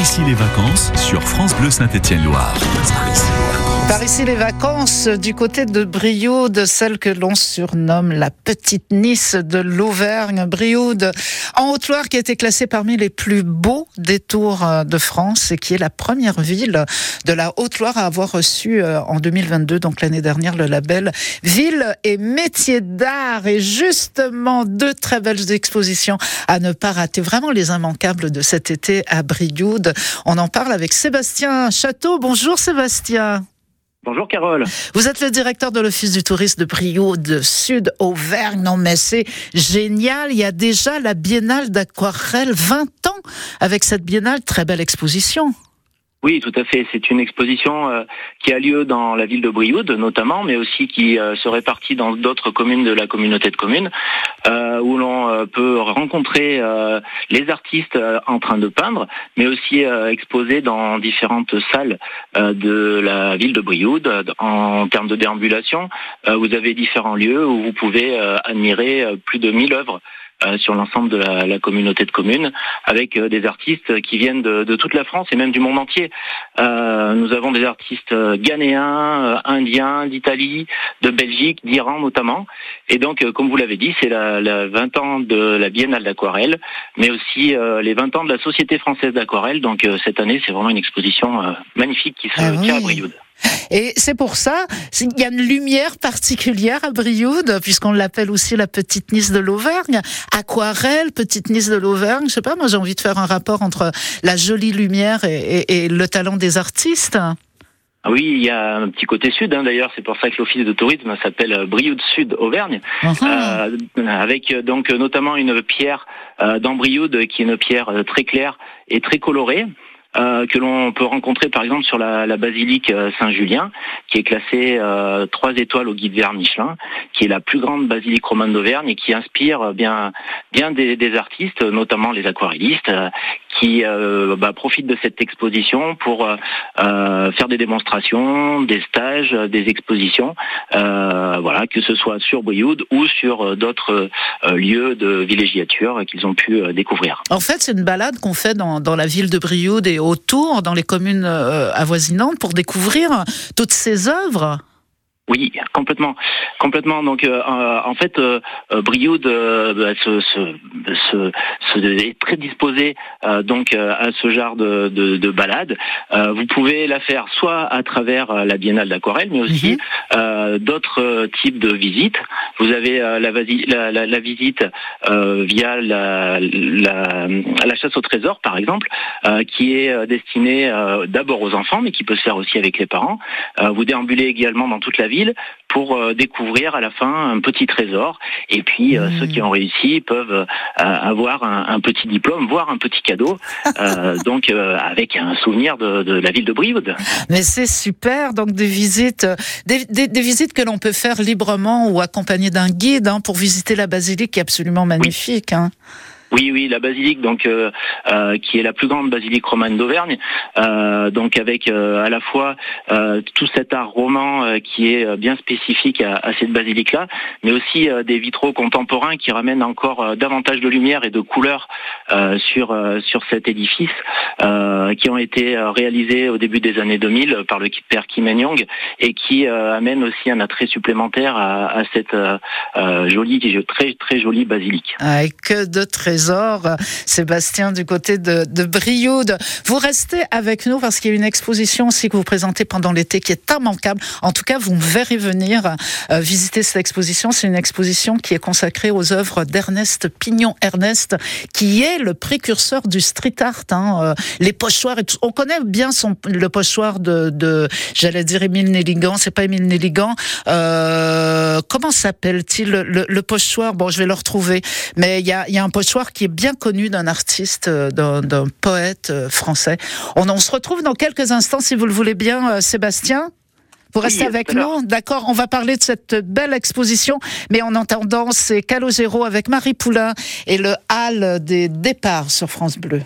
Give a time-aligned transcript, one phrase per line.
[0.00, 2.54] ici les vacances sur France Bleu Saint-Étienne-Loire.
[3.90, 9.34] Par ici les vacances du côté de Brioude, celle que l'on surnomme la petite Nice
[9.34, 10.44] de l'Auvergne.
[10.46, 11.10] Brioude,
[11.56, 15.58] en Haute-Loire, qui a été classée parmi les plus beaux détours euh, de France et
[15.58, 16.84] qui est la première ville
[17.24, 21.10] de la Haute-Loire à avoir reçu euh, en 2022, donc l'année dernière, le label
[21.42, 23.48] Ville et métier d'art.
[23.48, 26.16] Et justement, deux très belles expositions
[26.46, 27.22] à ne pas rater.
[27.22, 29.94] Vraiment les immanquables de cet été à Brioude.
[30.26, 32.20] On en parle avec Sébastien Château.
[32.20, 33.44] Bonjour Sébastien.
[34.02, 34.64] Bonjour Carole.
[34.94, 38.62] Vous êtes le directeur de l'Office du tourisme de Brioude Sud Auvergne.
[38.62, 40.32] Non mais c'est génial.
[40.32, 43.20] Il y a déjà la Biennale d'aquarelle 20 ans
[43.60, 44.40] avec cette Biennale.
[44.40, 45.52] Très belle exposition.
[46.22, 46.86] Oui, tout à fait.
[46.92, 48.04] C'est une exposition euh,
[48.40, 51.96] qui a lieu dans la ville de Brioude, notamment, mais aussi qui euh, se répartit
[51.96, 53.90] dans d'autres communes de la communauté de communes,
[54.46, 56.60] euh, où l'on peut rencontrer
[57.30, 59.06] les artistes en train de peindre,
[59.36, 61.98] mais aussi exposer dans différentes salles
[62.34, 64.34] de la ville de Brioude.
[64.38, 65.88] En termes de déambulation,
[66.26, 70.04] vous avez différents lieux où vous pouvez admirer plus de 1000 œuvres euh,
[70.58, 72.52] sur l'ensemble de la, la, communauté de communes,
[72.84, 75.78] avec euh, des artistes qui viennent de, de, toute la France et même du monde
[75.78, 76.10] entier.
[76.58, 80.66] Euh, nous avons des artistes ghanéens, indiens, d'Italie,
[81.02, 82.46] de Belgique, d'Iran notamment.
[82.88, 86.58] Et donc, comme vous l'avez dit, c'est la, la, 20 ans de la Biennale d'aquarelle,
[86.96, 89.60] mais aussi les 20 ans de la Société française d'aquarelle.
[89.60, 93.12] Donc cette année, c'est vraiment une exposition magnifique qui se ah tient à Brioude.
[93.70, 94.66] Et c'est pour ça,
[95.00, 99.38] il y a une lumière particulière à Brioude, puisqu'on l'appelle aussi la petite Nice de
[99.38, 100.00] l'Auvergne.
[100.36, 102.24] Aquarelle, petite Nice de l'Auvergne.
[102.28, 105.88] Je sais pas, moi j'ai envie de faire un rapport entre la jolie lumière et,
[105.88, 107.18] le talent des artistes.
[108.02, 110.36] Ah oui, il y a un petit côté sud, hein, d'ailleurs, c'est pour ça que
[110.38, 113.68] l'office de tourisme s'appelle euh, Brioude Sud Auvergne, uh-huh.
[113.98, 116.06] euh, avec euh, donc notamment une pierre
[116.40, 119.66] euh, dans Brioude qui est une pierre très claire et très colorée,
[120.16, 123.70] euh, que l'on peut rencontrer par exemple sur la, la basilique euh, Saint-Julien,
[124.08, 126.76] qui est classée euh, étoiles au guide vert Michelin,
[127.12, 130.12] qui est la plus grande basilique romane d'Auvergne et qui inspire bien
[130.52, 132.90] bien des, des artistes, notamment les aquarellistes,
[133.58, 136.36] qui euh, bah, profitent de cette exposition pour euh,
[136.78, 140.34] euh, faire des démonstrations, des stages, des expositions,
[140.72, 144.10] voilà, que ce soit sur Brioude ou sur d'autres
[144.52, 147.22] lieux de villégiature qu'ils ont pu découvrir.
[147.30, 150.74] En fait, c'est une balade qu'on fait dans, dans, la ville de Brioude autour, dans
[150.74, 153.24] les communes avoisinantes, pour découvrir
[153.56, 154.58] toutes ces œuvres.
[155.30, 156.16] Oui, complètement,
[156.58, 157.04] complètement.
[157.04, 158.40] Donc, euh, euh, en fait, euh,
[158.82, 161.30] Brioude se, se,
[161.72, 162.96] se, est très disposé
[163.44, 165.76] donc à ce genre de, de, de balade.
[166.12, 169.78] vous pouvez la faire soit à travers la Biennale d'aquarelle, mais aussi
[170.12, 170.58] mhm.
[170.58, 172.18] d'autres types de visites.
[172.58, 174.64] Vous avez la, la, la, visite
[175.08, 178.88] via la, la, chasse au trésor, par exemple,
[179.46, 180.72] qui est destinée
[181.06, 183.18] d'abord aux enfants, mais qui peut se faire aussi avec les parents.
[183.58, 185.19] vous déambulez également dans toute la ville
[185.68, 188.18] pour euh, découvrir à la fin un petit trésor.
[188.48, 190.44] Et puis euh, ceux qui ont réussi peuvent euh,
[190.76, 193.38] avoir un, petit diplôme, voire un petit cadeau,
[194.24, 196.94] donc avec un souvenir de, la ville de Brioude.
[197.28, 199.26] Mais c'est super, donc des visites,
[199.66, 203.86] des, visites que l'on peut faire librement ou accompagnées d'un guide hein, pour visiter la
[203.86, 205.52] basilique qui est absolument magnifique.
[205.52, 205.70] Hein.
[206.32, 207.72] Oui, oui, la basilique, donc euh,
[208.10, 210.16] euh, qui est la plus grande basilique romane d'Auvergne,
[210.58, 212.56] euh, donc avec à la fois
[213.34, 217.06] tout cet art roman qui est bien spécifique à, cette basilique-là,
[217.42, 221.68] mais aussi des vitraux contemporains qui ramènent encore davantage de lumière et de couleur
[222.38, 223.90] sur sur cet édifice,
[224.38, 228.66] qui ont été réalisés au début des années 2000 par le père Kim Young
[228.98, 232.16] et qui amènent aussi un attrait supplémentaire à, cette
[233.06, 234.94] jolie, très très jolie basilique.
[234.98, 236.19] Avec de très
[237.06, 239.38] Sébastien, du côté de, de Brioude.
[239.66, 242.92] Vous restez avec nous parce qu'il y a une exposition aussi que vous présentez pendant
[242.92, 244.00] l'été qui est immanquable.
[244.22, 245.76] En tout cas, vous me verrez venir
[246.10, 247.32] euh, visiter cette exposition.
[247.32, 251.16] C'est une exposition qui est consacrée aux œuvres d'Ernest Pignon-Ernest,
[251.52, 253.64] qui est le précurseur du street art.
[253.70, 259.16] Hein, euh, les pochoirs, on connaît bien son, le pochoir de, j'allais dire Émile Nelligan,
[259.16, 260.14] c'est pas Émile Nelligan.
[260.48, 263.74] Euh, comment s'appelle-t-il le, pochoir?
[263.74, 264.62] Bon, je vais le retrouver.
[264.96, 269.10] Mais il y a un pochoir qui est bien connu d'un artiste, euh, d'un poète
[269.10, 269.76] euh, français.
[270.16, 273.30] On, on, se retrouve dans quelques instants, si vous le voulez bien, euh, Sébastien.
[273.92, 275.24] Vous restez avec nous, d'accord?
[275.26, 277.18] On va parler de cette belle exposition,
[277.50, 280.14] mais en entendant, c'est Calogero avec Marie Poulain
[280.46, 283.02] et le hall des départs sur France Bleu.